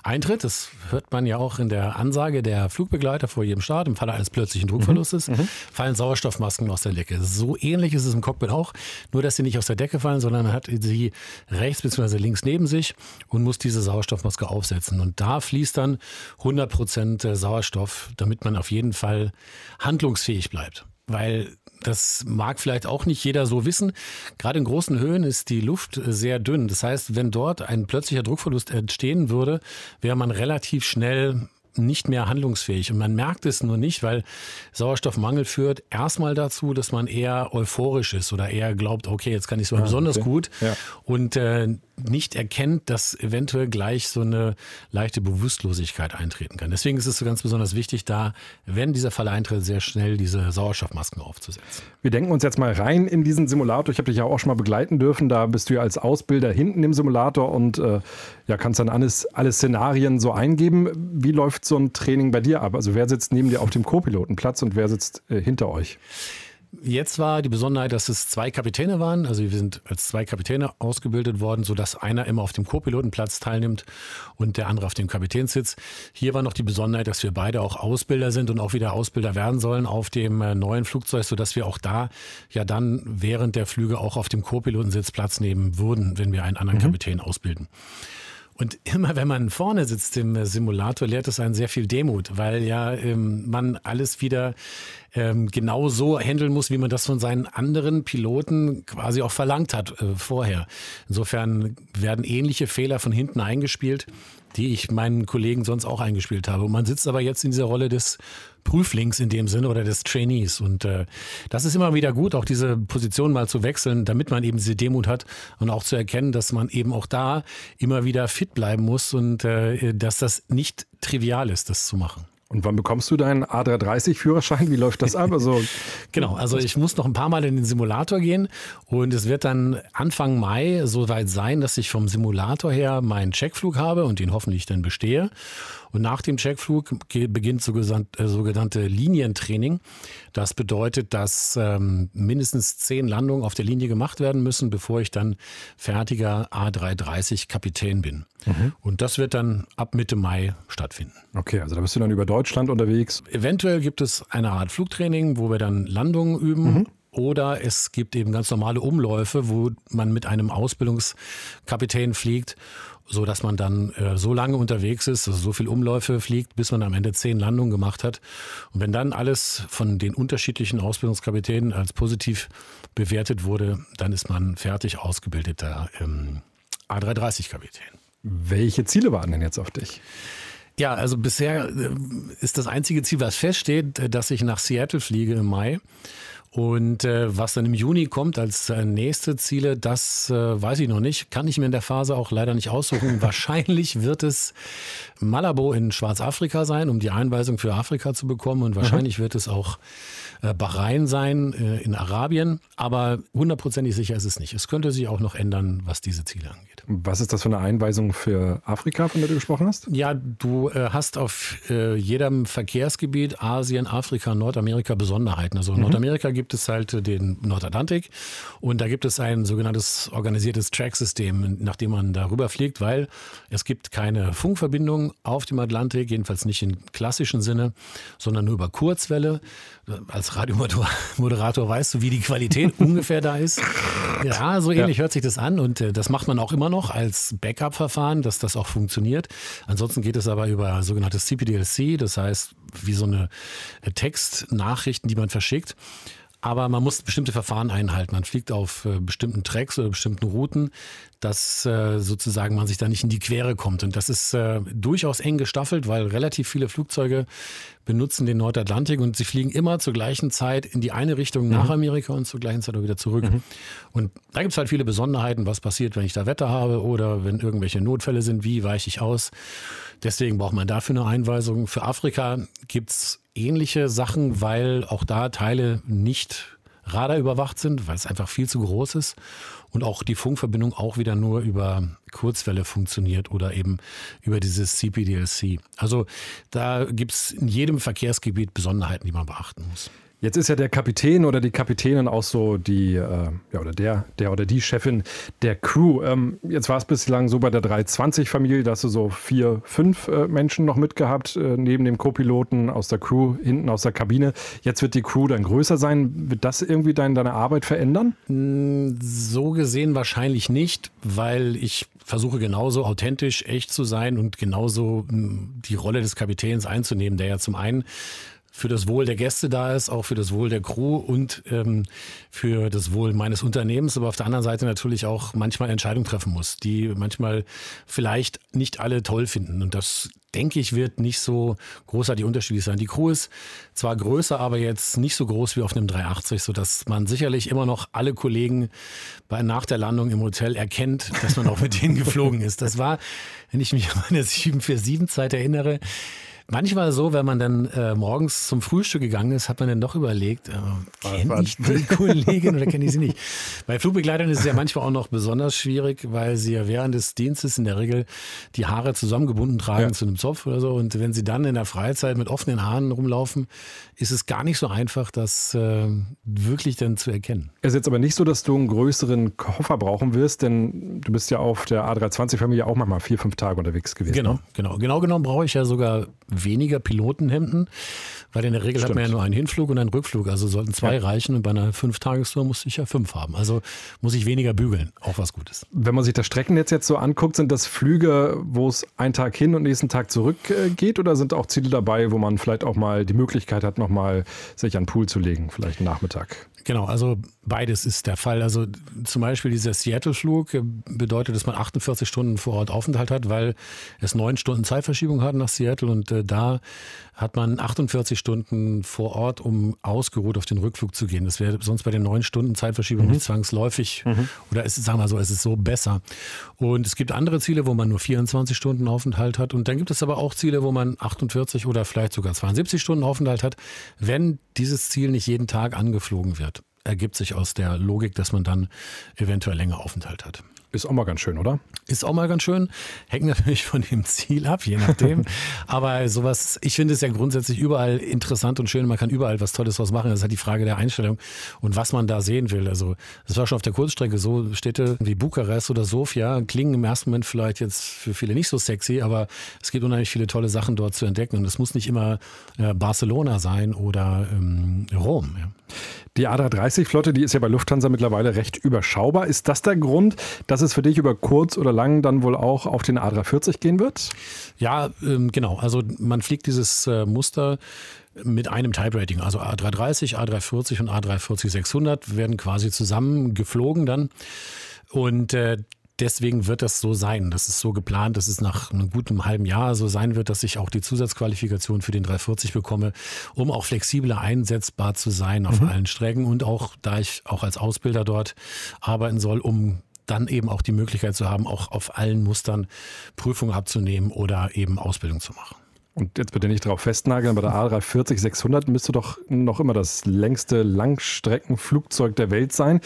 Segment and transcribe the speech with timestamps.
[0.03, 0.43] eintritt.
[0.43, 3.87] Das hört man ja auch in der Ansage der Flugbegleiter vor jedem Start.
[3.87, 5.35] Im Falle eines plötzlichen Druckverlustes mhm.
[5.35, 5.47] mhm.
[5.71, 7.21] fallen Sauerstoffmasken aus der Decke.
[7.21, 8.73] So ähnlich ist es im Cockpit auch,
[9.11, 11.11] nur dass sie nicht aus der Decke fallen, sondern man hat sie
[11.49, 12.17] rechts bzw.
[12.17, 12.95] links neben sich
[13.27, 14.99] und muss diese Sauerstoffmaske aufsetzen.
[14.99, 15.97] Und da fließt dann
[16.39, 19.31] 100 Prozent Sauerstoff, damit man auf jeden Fall
[19.79, 20.85] handlungsfähig bleibt.
[21.07, 23.94] Weil das mag vielleicht auch nicht jeder so wissen.
[24.38, 26.68] Gerade in großen Höhen ist die Luft sehr dünn.
[26.68, 29.59] Das heißt, wenn dort ein plötzlicher Druckverlust entstehen würde,
[30.02, 32.92] wäre man relativ schnell nicht mehr handlungsfähig.
[32.92, 34.23] Und man merkt es nur nicht, weil
[34.73, 39.59] Sauerstoffmangel führt erstmal dazu, dass man eher euphorisch ist oder eher glaubt, okay, jetzt kann
[39.59, 40.26] ich so ah, besonders okay.
[40.26, 40.76] gut ja.
[41.04, 41.69] und äh,
[42.09, 44.55] nicht erkennt, dass eventuell gleich so eine
[44.91, 46.71] leichte Bewusstlosigkeit eintreten kann.
[46.71, 48.33] Deswegen ist es so ganz besonders wichtig, da,
[48.65, 51.83] wenn dieser Fall eintritt, sehr schnell diese Sauerstoffmasken aufzusetzen.
[52.01, 53.91] Wir denken uns jetzt mal rein in diesen Simulator.
[53.91, 55.29] Ich habe dich ja auch schon mal begleiten dürfen.
[55.29, 57.99] Da bist du ja als Ausbilder hinten im Simulator und äh,
[58.47, 60.89] ja, kannst dann alles, alle Szenarien so eingeben.
[61.13, 62.75] Wie läuft so ein Training bei dir ab?
[62.75, 65.99] Also wer sitzt neben dir auf dem Co-Pilotenplatz und wer sitzt äh, hinter euch?
[66.81, 69.25] Jetzt war die Besonderheit, dass es zwei Kapitäne waren.
[69.25, 73.83] Also wir sind als zwei Kapitäne ausgebildet worden, sodass einer immer auf dem Co-Pilotenplatz teilnimmt
[74.37, 75.75] und der andere auf dem Kapitänssitz.
[76.13, 79.35] Hier war noch die Besonderheit, dass wir beide auch Ausbilder sind und auch wieder Ausbilder
[79.35, 82.09] werden sollen auf dem äh, neuen Flugzeug, sodass wir auch da
[82.49, 86.56] ja dann während der Flüge auch auf dem Co-Pilotensitz Platz nehmen würden, wenn wir einen
[86.56, 86.83] anderen mhm.
[86.83, 87.68] Kapitän ausbilden.
[88.61, 92.61] Und immer wenn man vorne sitzt im Simulator, lehrt es einen sehr viel Demut, weil
[92.61, 94.53] ja ähm, man alles wieder
[95.15, 99.73] ähm, genau so handeln muss, wie man das von seinen anderen Piloten quasi auch verlangt
[99.73, 100.68] hat äh, vorher.
[101.09, 104.06] Insofern werden ähnliche Fehler von hinten eingespielt,
[104.57, 106.65] die ich meinen Kollegen sonst auch eingespielt habe.
[106.65, 108.19] Und man sitzt aber jetzt in dieser Rolle des
[108.63, 110.61] Prüflings in dem Sinne oder des Trainees.
[110.61, 111.06] Und äh,
[111.49, 114.75] das ist immer wieder gut, auch diese Position mal zu wechseln, damit man eben diese
[114.75, 115.25] Demut hat
[115.59, 117.44] und auch zu erkennen, dass man eben auch da
[117.77, 122.25] immer wieder fit bleiben muss und äh, dass das nicht trivial ist, das zu machen.
[122.51, 124.69] Und wann bekommst du deinen A330-Führerschein?
[124.69, 125.31] Wie läuft das ab?
[125.31, 125.61] Also,
[126.11, 128.49] genau, also ich muss noch ein paar Mal in den Simulator gehen
[128.87, 133.77] und es wird dann Anfang Mai soweit sein, dass ich vom Simulator her meinen Checkflug
[133.77, 135.30] habe und den hoffentlich dann bestehe.
[135.92, 139.80] Und nach dem Checkflug beginnt äh, sogenannte Linientraining.
[140.33, 145.12] Das bedeutet, dass ähm, mindestens zehn Landungen auf der Linie gemacht werden müssen, bevor ich
[145.12, 145.36] dann
[145.78, 148.26] fertiger A330 Kapitän bin.
[148.45, 148.74] Mhm.
[148.81, 151.14] Und das wird dann ab Mitte Mai stattfinden.
[151.33, 153.24] Okay, also da bist du dann über Deutschland unterwegs.
[153.31, 156.74] Eventuell gibt es eine Art Flugtraining, wo wir dann Landungen üben.
[156.74, 156.88] Mhm.
[157.14, 162.56] Oder es gibt eben ganz normale Umläufe, wo man mit einem Ausbildungskapitän fliegt
[163.11, 166.71] so dass man dann äh, so lange unterwegs ist, also so viel Umläufe fliegt, bis
[166.71, 168.21] man am Ende zehn Landungen gemacht hat.
[168.73, 172.49] Und wenn dann alles von den unterschiedlichen Ausbildungskapitänen als positiv
[172.95, 176.41] bewertet wurde, dann ist man fertig ausgebildeter ähm,
[176.89, 177.87] A330-Kapitän.
[178.23, 180.01] Welche Ziele warten denn jetzt auf dich?
[180.80, 181.89] Ja, also bisher äh,
[182.39, 185.80] ist das einzige Ziel, was feststeht, äh, dass ich nach Seattle fliege im Mai.
[186.53, 190.89] Und äh, was dann im Juni kommt als äh, nächste Ziele, das äh, weiß ich
[190.89, 191.31] noch nicht.
[191.31, 193.21] Kann ich mir in der Phase auch leider nicht aussuchen.
[193.21, 194.53] Wahrscheinlich wird es
[195.21, 198.63] Malabo in Schwarzafrika sein, um die Einweisung für Afrika zu bekommen.
[198.63, 199.23] Und wahrscheinlich mhm.
[199.23, 199.79] wird es auch
[200.42, 202.60] Bahrain sein äh, in Arabien.
[202.76, 204.54] Aber hundertprozentig sicher ist es nicht.
[204.54, 206.83] Es könnte sich auch noch ändern, was diese Ziele angeht.
[206.88, 209.88] Was ist das für eine Einweisung für Afrika, von der du gesprochen hast?
[209.92, 215.57] Ja, du äh, hast auf äh, jedem Verkehrsgebiet Asien, Afrika, Nordamerika Besonderheiten.
[215.57, 215.81] Also mhm.
[215.81, 218.10] Nordamerika gibt es halt den Nordatlantik
[218.60, 223.07] und da gibt es ein sogenanntes organisiertes Tracksystem, nach dem man darüber fliegt, weil
[223.50, 227.74] es gibt keine Funkverbindung auf dem Atlantik, jedenfalls nicht im klassischen Sinne,
[228.18, 229.42] sondern nur über Kurzwelle.
[230.07, 233.61] Als Radiomoderator weißt du, wie die Qualität ungefähr da ist.
[234.23, 235.02] Ja, so ähnlich ja.
[235.02, 238.40] hört sich das an und äh, das macht man auch immer noch als Backup-Verfahren, dass
[238.40, 239.28] das auch funktioniert.
[239.68, 243.30] Ansonsten geht es aber über sogenanntes CPDLC, das heißt wie so eine
[243.81, 245.76] äh, Textnachrichten, die man verschickt.
[246.42, 248.16] Aber man muss bestimmte Verfahren einhalten.
[248.16, 250.71] Man fliegt auf äh, bestimmten Tracks oder bestimmten Routen,
[251.19, 253.83] dass äh, sozusagen man sich da nicht in die Quere kommt.
[253.83, 257.28] Und das ist äh, durchaus eng gestaffelt, weil relativ viele Flugzeuge
[257.86, 261.66] benutzen den Nordatlantik und sie fliegen immer zur gleichen Zeit in die eine Richtung nach
[261.66, 261.71] mhm.
[261.71, 263.24] Amerika und zur gleichen Zeit auch wieder zurück.
[263.24, 263.44] Mhm.
[263.92, 267.24] Und da gibt es halt viele Besonderheiten, was passiert, wenn ich da Wetter habe oder
[267.24, 269.30] wenn irgendwelche Notfälle sind, wie weiche ich aus.
[270.04, 271.68] Deswegen braucht man dafür eine Einweisung.
[271.68, 278.06] Für Afrika gibt es ähnliche Sachen, weil auch da Teile nicht radarüberwacht sind, weil es
[278.06, 279.16] einfach viel zu groß ist
[279.69, 283.78] und auch die Funkverbindung auch wieder nur über Kurzwelle funktioniert oder eben
[284.21, 285.59] über dieses CPDLC.
[285.78, 286.06] Also
[286.50, 289.90] da gibt es in jedem Verkehrsgebiet Besonderheiten, die man beachten muss.
[290.21, 294.06] Jetzt ist ja der Kapitän oder die Kapitänin auch so die, äh, ja, oder der,
[294.19, 295.01] der oder die Chefin
[295.42, 296.04] der Crew.
[296.04, 300.28] Ähm, jetzt war es bislang so bei der 320-Familie, dass du so vier, fünf äh,
[300.28, 304.33] Menschen noch mitgehabt, äh, neben dem Co-Piloten aus der Crew, hinten aus der Kabine.
[304.61, 306.30] Jetzt wird die Crew dann größer sein.
[306.30, 308.16] Wird das irgendwie dein, deine Arbeit verändern?
[308.28, 315.06] Hm, so gesehen wahrscheinlich nicht, weil ich versuche genauso authentisch, echt zu sein und genauso
[315.09, 317.85] hm, die Rolle des Kapitäns einzunehmen, der ja zum einen
[318.53, 321.83] für das Wohl der Gäste da ist, auch für das Wohl der Crew und ähm,
[322.29, 326.33] für das Wohl meines Unternehmens, aber auf der anderen Seite natürlich auch manchmal Entscheidungen treffen
[326.33, 327.45] muss, die manchmal
[327.85, 329.61] vielleicht nicht alle toll finden.
[329.61, 331.55] Und das, denke ich, wird nicht so
[331.87, 332.77] großartig unterschiedlich sein.
[332.77, 333.29] Die Crew ist
[333.73, 337.65] zwar größer, aber jetzt nicht so groß wie auf einem 380, sodass man sicherlich immer
[337.65, 338.69] noch alle Kollegen
[339.29, 342.61] bei, nach der Landung im Hotel erkennt, dass man auch mit denen geflogen ist.
[342.61, 342.99] Das war,
[343.51, 345.79] wenn ich mich an meine 747-Zeit erinnere,
[346.50, 349.95] Manchmal so, wenn man dann äh, morgens zum Frühstück gegangen ist, hat man dann doch
[349.95, 350.54] überlegt, äh,
[351.02, 353.18] kenne ich die Kollegin oder kenne ich sie nicht?
[353.68, 357.16] Bei Flugbegleitern ist es ja manchmal auch noch besonders schwierig, weil sie ja während des
[357.16, 358.06] Dienstes in der Regel
[358.56, 359.92] die Haare zusammengebunden tragen ja.
[359.92, 360.74] zu einem Zopf oder so.
[360.74, 363.48] Und wenn sie dann in der Freizeit mit offenen Haaren rumlaufen,
[363.95, 365.88] ist es gar nicht so einfach, das äh,
[366.24, 367.52] wirklich dann zu erkennen.
[367.62, 371.12] Es ist jetzt aber nicht so, dass du einen größeren Koffer brauchen wirst, denn du
[371.12, 374.14] bist ja auf der A320-Familie auch manchmal vier, fünf Tage unterwegs gewesen.
[374.14, 374.40] Genau, ne?
[374.54, 374.78] genau.
[374.78, 377.69] Genau genommen brauche ich ja sogar weniger Pilotenhemden,
[378.33, 378.90] weil in der Regel Stimmt.
[378.90, 380.28] hat man ja nur einen Hinflug und einen Rückflug.
[380.28, 381.02] Also sollten zwei ja.
[381.02, 383.35] reichen und bei einer Fünf-Tagestour muss ich ja fünf haben.
[383.35, 383.61] Also
[384.02, 384.92] muss ich weniger bügeln.
[385.02, 385.66] Auch was Gutes.
[385.71, 389.35] Wenn man sich das Streckennetz jetzt so anguckt, sind das Flüge, wo es einen Tag
[389.35, 392.64] hin und nächsten Tag zurück äh, geht oder sind auch Ziele dabei, wo man vielleicht
[392.64, 394.23] auch mal die Möglichkeit hat, nochmal
[394.56, 396.47] sich an den Pool zu legen, vielleicht einen Nachmittag?
[396.63, 398.41] Genau, also beides ist der Fall.
[398.41, 398.68] Also
[399.03, 400.49] zum Beispiel dieser Seattle-Flug
[400.85, 403.56] bedeutet, dass man 48 Stunden vor Ort Aufenthalt hat, weil
[403.99, 406.59] es neun Stunden Zeitverschiebung hat nach Seattle und äh, da
[407.21, 411.25] hat man 48 Stunden vor Ort, um ausgeruht auf den Rückflug zu gehen.
[411.25, 414.04] Das wäre sonst bei den neun Stunden Zeitverschiebung nicht zwangsläufig
[414.51, 416.01] oder es ist, sagen wir mal so, es ist so besser.
[416.57, 419.92] Und es gibt andere Ziele, wo man nur 24 Stunden Aufenthalt hat und dann gibt
[419.92, 423.56] es aber auch Ziele, wo man 48 oder vielleicht sogar 72 Stunden Aufenthalt hat,
[423.99, 428.44] wenn dieses Ziel nicht jeden Tag angeflogen wird ergibt sich aus der Logik, dass man
[428.44, 428.68] dann
[429.16, 430.44] eventuell länger Aufenthalt hat.
[430.73, 431.59] Ist auch mal ganz schön, oder?
[431.87, 432.69] Ist auch mal ganz schön.
[433.09, 435.25] Hängt natürlich von dem Ziel ab, je nachdem.
[435.68, 438.85] Aber sowas, ich finde es ja grundsätzlich überall interessant und schön.
[438.85, 440.09] Man kann überall was Tolles draus machen.
[440.09, 441.18] Das ist halt die Frage der Einstellung
[441.59, 442.69] und was man da sehen will.
[442.69, 442.95] Also,
[443.28, 444.54] das war schon auf der Kurzstrecke so.
[444.54, 448.57] Städte wie Bukarest oder Sofia klingen im ersten Moment vielleicht jetzt für viele nicht so
[448.57, 449.28] sexy, aber
[449.61, 451.35] es gibt unheimlich viele tolle Sachen dort zu entdecken.
[451.35, 452.19] Und es muss nicht immer
[452.57, 455.35] äh, Barcelona sein oder ähm, Rom.
[455.37, 455.51] Ja.
[456.18, 459.27] Die A330-Flotte, die ist ja bei Lufthansa mittlerweile recht überschaubar.
[459.27, 462.65] Ist das der Grund, dass es für dich über kurz oder lang dann wohl auch
[462.65, 464.09] auf den A340 gehen wird?
[464.57, 465.57] Ja, ähm, genau.
[465.57, 467.59] Also man fliegt dieses äh, Muster
[468.23, 469.21] mit einem Type-Rating.
[469.21, 474.09] Also A330, A340 und A340-600 werden quasi zusammen geflogen dann.
[474.89, 475.59] Und äh,
[476.01, 477.31] deswegen wird das so sein.
[477.31, 480.43] Das ist so geplant, dass es nach einem guten halben Jahr so sein wird, dass
[480.43, 482.91] ich auch die Zusatzqualifikation für den 340 bekomme,
[483.35, 487.57] um auch flexibler einsetzbar zu sein auf allen Strecken und auch, da ich auch als
[487.57, 488.35] Ausbilder dort
[488.81, 492.67] arbeiten soll, um dann eben auch die Möglichkeit zu haben, auch auf allen Mustern
[493.15, 495.55] Prüfungen abzunehmen oder eben Ausbildung zu machen.
[495.93, 500.05] Und jetzt bitte nicht darauf festnageln, bei der A340 600 müsste doch noch immer das
[500.05, 502.79] längste Langstreckenflugzeug der Welt sein.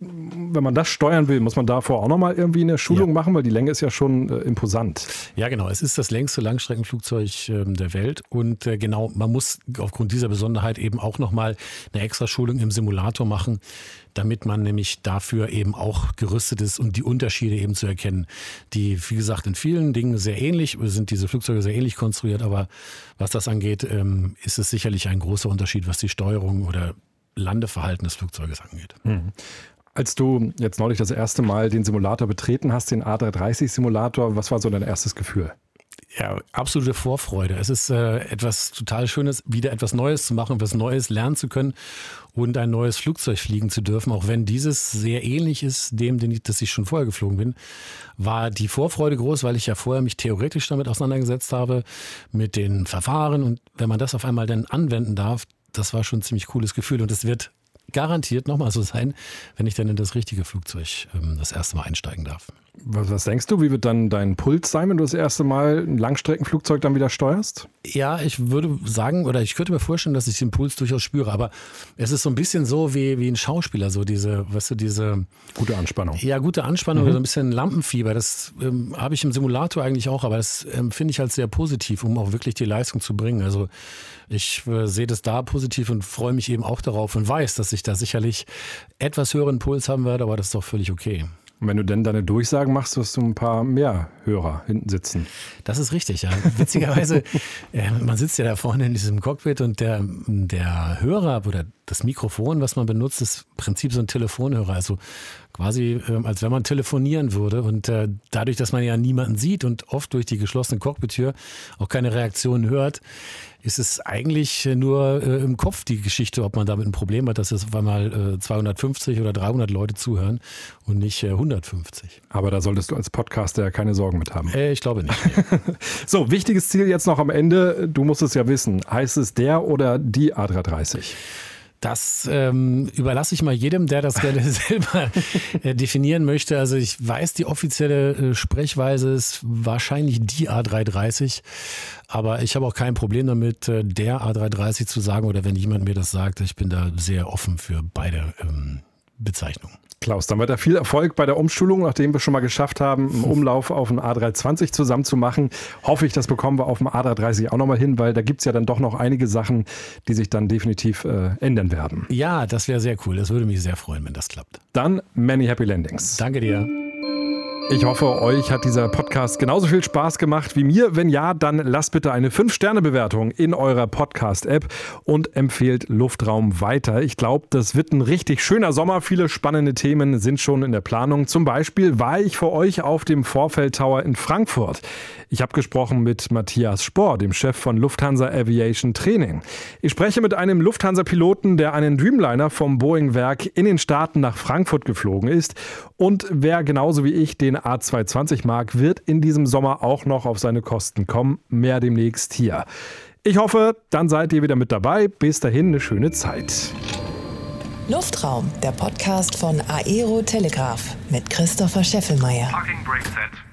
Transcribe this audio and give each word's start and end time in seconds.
Äh, 0.00 0.06
Wenn 0.06 0.62
man 0.64 0.74
das 0.74 0.88
steuern 0.88 1.28
will, 1.28 1.40
muss 1.40 1.56
man 1.56 1.66
davor 1.66 2.02
auch 2.02 2.08
nochmal 2.08 2.34
irgendwie 2.34 2.62
eine 2.62 2.78
Schulung 2.78 3.08
Ja. 3.08 3.14
machen, 3.14 3.34
weil 3.34 3.42
die 3.42 3.50
Länge 3.50 3.70
ist 3.70 3.80
ja 3.80 3.90
schon 3.90 4.28
äh, 4.28 4.36
imposant. 4.38 5.06
Ja, 5.36 5.48
genau. 5.48 5.68
Es 5.68 5.82
ist 5.82 5.98
das 5.98 6.10
längste 6.10 6.40
Langstreckenflugzeug 6.40 7.48
ähm, 7.48 7.74
der 7.74 7.94
Welt. 7.94 8.22
Und 8.28 8.66
äh, 8.66 8.78
genau, 8.78 9.10
man 9.14 9.32
muss 9.32 9.58
aufgrund 9.78 10.12
dieser 10.12 10.28
Besonderheit 10.28 10.78
eben 10.78 11.00
auch 11.00 11.18
nochmal 11.18 11.56
eine 11.92 12.02
extra 12.02 12.26
Schulung 12.26 12.58
im 12.58 12.70
Simulator 12.70 13.26
machen, 13.26 13.60
damit 14.14 14.46
man 14.46 14.62
nämlich 14.62 15.02
dafür 15.02 15.50
eben 15.50 15.74
auch 15.74 16.16
gerüstet 16.16 16.60
ist 16.60 16.78
und 16.80 16.96
die 16.96 17.02
Unterschiede 17.02 17.56
eben 17.56 17.74
zu 17.74 17.86
erkennen. 17.86 18.26
Die, 18.72 18.98
wie 19.10 19.14
gesagt, 19.16 19.46
in 19.46 19.54
vielen 19.54 19.92
Dingen 19.92 20.18
sehr 20.18 20.40
ähnlich, 20.40 20.76
sind 20.80 21.10
diese 21.10 21.28
Flugzeuge 21.28 21.62
sehr 21.62 21.74
ähnlich 21.74 21.94
konstruiert, 21.96 22.42
aber 22.42 22.68
was 23.18 23.30
das 23.30 23.46
angeht, 23.48 23.84
ähm, 23.88 24.34
ist 24.42 24.58
es 24.58 24.70
sicherlich 24.70 25.08
ein 25.08 25.18
großer 25.20 25.48
Unterschied, 25.48 25.86
was 25.86 25.98
die 25.98 26.08
Steuerung 26.08 26.66
oder 26.66 26.94
Landeverhalten 27.36 28.04
des 28.04 28.16
Flugzeuges 28.16 28.60
angeht. 28.60 28.94
Als 29.98 30.14
du 30.14 30.52
jetzt 30.60 30.78
neulich 30.78 30.98
das 30.98 31.10
erste 31.10 31.42
Mal 31.42 31.70
den 31.70 31.82
Simulator 31.82 32.28
betreten 32.28 32.72
hast, 32.72 32.92
den 32.92 33.02
A330-Simulator, 33.02 34.36
was 34.36 34.52
war 34.52 34.60
so 34.60 34.70
dein 34.70 34.82
erstes 34.82 35.16
Gefühl? 35.16 35.52
Ja, 36.16 36.38
absolute 36.52 36.94
Vorfreude. 36.94 37.56
Es 37.56 37.68
ist 37.68 37.90
äh, 37.90 38.18
etwas 38.30 38.70
total 38.70 39.08
Schönes, 39.08 39.42
wieder 39.44 39.72
etwas 39.72 39.94
Neues 39.94 40.24
zu 40.24 40.34
machen, 40.34 40.60
was 40.60 40.72
Neues 40.72 41.10
lernen 41.10 41.34
zu 41.34 41.48
können 41.48 41.74
und 42.32 42.56
ein 42.56 42.70
neues 42.70 42.96
Flugzeug 42.96 43.40
fliegen 43.40 43.70
zu 43.70 43.80
dürfen, 43.80 44.12
auch 44.12 44.28
wenn 44.28 44.44
dieses 44.44 44.92
sehr 44.92 45.24
ähnlich 45.24 45.64
ist 45.64 45.98
dem, 45.98 46.18
den 46.18 46.30
ich, 46.30 46.44
das 46.44 46.62
ich 46.62 46.70
schon 46.70 46.86
vorher 46.86 47.04
geflogen 47.04 47.36
bin, 47.36 47.54
war 48.16 48.50
die 48.50 48.68
Vorfreude 48.68 49.16
groß, 49.16 49.42
weil 49.42 49.56
ich 49.56 49.66
ja 49.66 49.74
vorher 49.74 50.00
mich 50.00 50.16
theoretisch 50.16 50.68
damit 50.68 50.86
auseinandergesetzt 50.86 51.52
habe 51.52 51.82
mit 52.30 52.54
den 52.54 52.86
Verfahren 52.86 53.42
und 53.42 53.60
wenn 53.76 53.88
man 53.88 53.98
das 53.98 54.14
auf 54.14 54.24
einmal 54.24 54.46
dann 54.46 54.64
anwenden 54.66 55.16
darf, 55.16 55.42
das 55.72 55.92
war 55.92 56.04
schon 56.04 56.20
ein 56.20 56.22
ziemlich 56.22 56.46
cooles 56.46 56.74
Gefühl 56.74 57.02
und 57.02 57.10
es 57.10 57.24
wird 57.24 57.50
garantiert 57.92 58.48
nochmal 58.48 58.70
so 58.70 58.82
sein, 58.82 59.14
wenn 59.56 59.66
ich 59.66 59.74
dann 59.74 59.88
in 59.88 59.96
das 59.96 60.14
richtige 60.14 60.44
Flugzeug 60.44 61.08
ähm, 61.14 61.36
das 61.38 61.52
erste 61.52 61.76
Mal 61.76 61.82
einsteigen 61.82 62.24
darf. 62.24 62.48
Was, 62.84 63.10
was 63.10 63.24
denkst 63.24 63.46
du, 63.46 63.60
wie 63.60 63.70
wird 63.70 63.84
dann 63.84 64.08
dein 64.10 64.36
Puls 64.36 64.70
sein, 64.70 64.88
wenn 64.88 64.96
du 64.96 65.04
das 65.04 65.14
erste 65.14 65.44
Mal 65.44 65.78
ein 65.78 65.98
Langstreckenflugzeug 65.98 66.80
dann 66.80 66.94
wieder 66.94 67.08
steuerst? 67.08 67.68
Ja, 67.84 68.20
ich 68.20 68.50
würde 68.50 68.78
sagen, 68.84 69.26
oder 69.26 69.42
ich 69.42 69.54
könnte 69.54 69.72
mir 69.72 69.78
vorstellen, 69.78 70.14
dass 70.14 70.26
ich 70.26 70.38
den 70.38 70.50
Puls 70.50 70.76
durchaus 70.76 71.02
spüre, 71.02 71.32
aber 71.32 71.50
es 71.96 72.10
ist 72.10 72.22
so 72.22 72.30
ein 72.30 72.34
bisschen 72.34 72.66
so 72.66 72.94
wie, 72.94 73.18
wie 73.18 73.28
ein 73.28 73.36
Schauspieler, 73.36 73.90
so 73.90 74.04
diese, 74.04 74.46
weißt 74.52 74.72
du, 74.72 74.74
diese 74.74 75.26
Gute 75.54 75.76
Anspannung. 75.76 76.16
ja, 76.20 76.38
gute 76.38 76.64
Anspannung 76.64 77.04
oder 77.04 77.12
so 77.12 77.18
ein 77.18 77.22
bisschen 77.22 77.52
Lampenfieber. 77.52 78.14
Das 78.14 78.52
ähm, 78.60 78.94
habe 78.96 79.14
ich 79.14 79.24
im 79.24 79.32
Simulator 79.32 79.82
eigentlich 79.82 80.08
auch, 80.08 80.24
aber 80.24 80.36
das 80.36 80.66
ähm, 80.72 80.90
finde 80.90 81.12
ich 81.12 81.20
halt 81.20 81.32
sehr 81.32 81.46
positiv, 81.46 82.04
um 82.04 82.18
auch 82.18 82.32
wirklich 82.32 82.54
die 82.54 82.64
Leistung 82.64 83.00
zu 83.00 83.16
bringen. 83.16 83.42
Also 83.42 83.68
ich 84.28 84.66
äh, 84.66 84.86
sehe 84.86 85.06
das 85.06 85.22
da 85.22 85.42
positiv 85.42 85.90
und 85.90 86.04
freue 86.04 86.32
mich 86.32 86.50
eben 86.50 86.62
auch 86.62 86.80
darauf 86.80 87.16
und 87.16 87.26
weiß, 87.26 87.54
dass 87.54 87.72
ich 87.72 87.82
da 87.82 87.94
sicherlich 87.94 88.46
etwas 88.98 89.34
höheren 89.34 89.58
Puls 89.58 89.88
haben 89.88 90.04
werde, 90.04 90.24
aber 90.24 90.36
das 90.36 90.46
ist 90.46 90.54
doch 90.54 90.64
völlig 90.64 90.92
okay. 90.92 91.24
Und 91.60 91.66
wenn 91.66 91.76
du 91.76 91.84
denn 91.84 92.04
deine 92.04 92.22
Durchsagen 92.22 92.72
machst, 92.72 92.96
hast 92.96 93.16
du 93.16 93.20
ein 93.20 93.34
paar 93.34 93.64
mehr 93.64 94.10
Hörer 94.24 94.62
hinten 94.66 94.88
sitzen. 94.88 95.26
Das 95.64 95.78
ist 95.78 95.92
richtig, 95.92 96.22
ja. 96.22 96.30
Witzigerweise, 96.56 97.24
äh, 97.72 97.90
man 97.90 98.16
sitzt 98.16 98.38
ja 98.38 98.44
da 98.44 98.54
vorne 98.54 98.86
in 98.86 98.92
diesem 98.92 99.20
Cockpit 99.20 99.60
und 99.60 99.80
der, 99.80 100.00
der 100.04 101.00
Hörer 101.00 101.42
oder 101.46 101.64
das 101.86 102.04
Mikrofon, 102.04 102.60
was 102.60 102.76
man 102.76 102.86
benutzt, 102.86 103.22
ist 103.22 103.46
im 103.50 103.56
Prinzip 103.56 103.92
so 103.92 104.00
ein 104.00 104.06
Telefonhörer. 104.06 104.72
Also 104.72 104.98
quasi, 105.58 106.00
ähm, 106.08 106.24
als 106.24 106.40
wenn 106.42 106.52
man 106.52 106.62
telefonieren 106.62 107.32
würde. 107.32 107.62
Und 107.62 107.88
äh, 107.88 108.08
dadurch, 108.30 108.56
dass 108.56 108.70
man 108.70 108.84
ja 108.84 108.96
niemanden 108.96 109.36
sieht 109.36 109.64
und 109.64 109.88
oft 109.88 110.14
durch 110.14 110.24
die 110.24 110.38
geschlossene 110.38 110.78
Cockpit-Tür 110.78 111.34
auch 111.78 111.88
keine 111.88 112.14
Reaktionen 112.14 112.70
hört, 112.70 113.00
ist 113.60 113.80
es 113.80 113.98
eigentlich 113.98 114.66
äh, 114.66 114.76
nur 114.76 115.20
äh, 115.20 115.38
im 115.38 115.56
Kopf 115.56 115.84
die 115.84 116.00
Geschichte, 116.00 116.44
ob 116.44 116.54
man 116.54 116.64
damit 116.64 116.86
ein 116.86 116.92
Problem 116.92 117.28
hat, 117.28 117.38
dass 117.38 117.50
es 117.50 117.64
auf 117.64 117.74
einmal 117.74 118.34
äh, 118.34 118.38
250 118.38 119.20
oder 119.20 119.32
300 119.32 119.68
Leute 119.72 119.94
zuhören 119.94 120.38
und 120.86 120.98
nicht 120.98 121.24
äh, 121.24 121.30
150. 121.30 122.22
Aber 122.28 122.52
da 122.52 122.60
solltest 122.60 122.92
du 122.92 122.96
als 122.96 123.10
Podcaster 123.10 123.64
ja 123.64 123.70
keine 123.72 123.96
Sorgen 123.96 124.18
mit 124.18 124.36
haben. 124.36 124.50
Äh, 124.50 124.70
ich 124.70 124.80
glaube 124.80 125.02
nicht. 125.02 125.18
So, 126.06 126.30
wichtiges 126.30 126.68
Ziel 126.68 126.86
jetzt 126.86 127.06
noch 127.06 127.18
am 127.18 127.30
Ende. 127.30 127.88
Du 127.88 128.04
musst 128.04 128.22
es 128.22 128.34
ja 128.34 128.46
wissen. 128.46 128.80
Heißt 128.88 129.16
es 129.16 129.34
der 129.34 129.64
oder 129.64 129.98
die 129.98 130.34
A330? 130.34 131.14
Das 131.80 132.28
ähm, 132.30 132.88
überlasse 132.88 133.34
ich 133.34 133.42
mal 133.42 133.54
jedem, 133.54 133.86
der 133.86 134.02
das 134.02 134.20
gerne 134.20 134.42
selber 134.50 135.10
äh, 135.62 135.74
definieren 135.74 136.24
möchte. 136.24 136.58
Also 136.58 136.76
ich 136.76 137.06
weiß, 137.06 137.34
die 137.34 137.46
offizielle 137.46 138.12
äh, 138.12 138.34
Sprechweise 138.34 139.10
ist 139.10 139.40
wahrscheinlich 139.42 140.18
die 140.20 140.50
A330, 140.50 141.42
aber 142.08 142.42
ich 142.42 142.56
habe 142.56 142.66
auch 142.66 142.74
kein 142.74 142.94
Problem 142.94 143.28
damit, 143.28 143.68
äh, 143.68 143.84
der 143.84 144.22
A330 144.22 144.86
zu 144.86 145.00
sagen 145.00 145.26
oder 145.26 145.44
wenn 145.44 145.54
jemand 145.54 145.84
mir 145.84 145.94
das 145.94 146.10
sagt, 146.10 146.40
ich 146.40 146.56
bin 146.56 146.68
da 146.68 146.90
sehr 146.96 147.28
offen 147.28 147.58
für 147.58 147.82
beide 147.82 148.34
ähm, 148.40 148.80
Bezeichnungen. 149.18 149.76
Klaus, 150.08 150.26
dann 150.26 150.38
weiter 150.38 150.56
viel 150.56 150.74
Erfolg 150.74 151.16
bei 151.16 151.26
der 151.26 151.36
Umschulung, 151.36 151.82
nachdem 151.82 152.14
wir 152.14 152.20
schon 152.20 152.32
mal 152.32 152.40
geschafft 152.40 152.80
haben, 152.80 153.10
einen 153.10 153.24
Umlauf 153.30 153.70
auf 153.70 153.88
dem 153.88 154.00
A320 154.00 154.72
zusammen 154.72 155.04
zu 155.04 155.18
machen. 155.18 155.50
Hoffe 155.82 156.06
ich, 156.06 156.14
das 156.14 156.26
bekommen 156.26 156.58
wir 156.58 156.66
auf 156.66 156.78
dem 156.78 156.88
A330 156.88 157.50
auch 157.50 157.58
nochmal 157.58 157.76
hin, 157.76 157.98
weil 157.98 158.14
da 158.14 158.22
gibt 158.22 158.40
es 158.40 158.46
ja 158.46 158.52
dann 158.52 158.64
doch 158.64 158.78
noch 158.78 158.94
einige 158.94 159.26
Sachen, 159.26 159.66
die 160.08 160.14
sich 160.14 160.30
dann 160.30 160.48
definitiv 160.48 161.04
äh, 161.04 161.32
ändern 161.40 161.70
werden. 161.70 162.06
Ja, 162.08 162.46
das 162.46 162.68
wäre 162.68 162.80
sehr 162.80 162.96
cool. 163.04 163.16
Das 163.16 163.28
würde 163.28 163.44
mich 163.44 163.62
sehr 163.62 163.76
freuen, 163.76 164.06
wenn 164.06 164.14
das 164.14 164.28
klappt. 164.28 164.60
Dann 164.72 165.02
many 165.12 165.46
happy 165.46 165.64
landings. 165.64 166.16
Danke 166.16 166.40
dir. 166.40 166.87
Ich 167.70 167.84
hoffe, 167.84 168.22
euch 168.22 168.50
hat 168.50 168.64
dieser 168.64 168.88
Podcast 168.88 169.38
genauso 169.38 169.66
viel 169.66 169.84
Spaß 169.84 170.16
gemacht 170.16 170.56
wie 170.56 170.64
mir. 170.64 170.96
Wenn 170.96 171.10
ja, 171.10 171.34
dann 171.34 171.58
lasst 171.58 171.92
bitte 171.92 172.12
eine 172.12 172.30
5-Sterne-Bewertung 172.30 173.30
in 173.30 173.52
eurer 173.52 173.86
Podcast-App 173.86 174.68
und 175.04 175.36
empfehlt 175.36 175.90
Luftraum 175.90 176.62
weiter. 176.62 177.02
Ich 177.02 177.18
glaube, 177.18 177.46
das 177.50 177.76
wird 177.76 177.92
ein 177.92 178.00
richtig 178.00 178.42
schöner 178.42 178.72
Sommer. 178.72 179.02
Viele 179.02 179.28
spannende 179.28 179.74
Themen 179.74 180.18
sind 180.18 180.40
schon 180.40 180.62
in 180.62 180.72
der 180.72 180.80
Planung. 180.80 181.26
Zum 181.26 181.44
Beispiel 181.44 181.98
war 181.98 182.18
ich 182.18 182.38
für 182.38 182.50
euch 182.50 182.80
auf 182.80 183.04
dem 183.04 183.22
Vorfeld 183.22 183.74
Tower 183.74 184.02
in 184.02 184.16
Frankfurt. 184.16 184.80
Ich 185.28 185.42
habe 185.42 185.52
gesprochen 185.52 186.02
mit 186.02 186.30
Matthias 186.30 186.82
Spohr, 186.82 187.18
dem 187.18 187.34
Chef 187.34 187.54
von 187.54 187.76
Lufthansa 187.76 188.28
Aviation 188.28 188.94
Training. 188.94 189.42
Ich 189.82 189.92
spreche 189.92 190.22
mit 190.22 190.32
einem 190.32 190.62
Lufthansa-Piloten, 190.62 191.58
der 191.58 191.74
einen 191.74 191.98
Dreamliner 191.98 192.48
vom 192.48 192.78
Boeing-Werk 192.78 193.44
in 193.54 193.66
den 193.66 193.76
Staaten 193.76 194.20
nach 194.20 194.38
Frankfurt 194.38 194.86
geflogen 194.86 195.28
ist. 195.28 195.54
Und 195.98 196.26
wer 196.30 196.64
genauso 196.64 197.04
wie 197.04 197.12
ich 197.12 197.36
den 197.36 197.57
A220 197.66 198.46
mag, 198.46 198.78
wird 198.78 199.00
in 199.00 199.20
diesem 199.20 199.46
Sommer 199.46 199.82
auch 199.82 200.04
noch 200.04 200.26
auf 200.26 200.38
seine 200.38 200.62
Kosten 200.62 201.06
kommen. 201.06 201.40
Mehr 201.48 201.80
demnächst 201.80 202.34
hier. 202.34 202.64
Ich 203.22 203.36
hoffe, 203.36 203.76
dann 203.90 204.08
seid 204.08 204.32
ihr 204.32 204.42
wieder 204.42 204.56
mit 204.56 204.72
dabei. 204.72 205.08
Bis 205.08 205.40
dahin 205.40 205.68
eine 205.68 205.80
schöne 205.80 206.10
Zeit. 206.10 206.70
Luftraum, 207.88 208.50
der 208.62 208.72
Podcast 208.72 209.36
von 209.36 209.62
Aero 209.68 210.22
Telegraph 210.22 210.96
mit 211.08 211.30
Christopher 211.30 211.82
Scheffelmeier. 211.82 212.48
Parking 212.50 212.84
brake 212.84 213.08
set. 213.08 213.47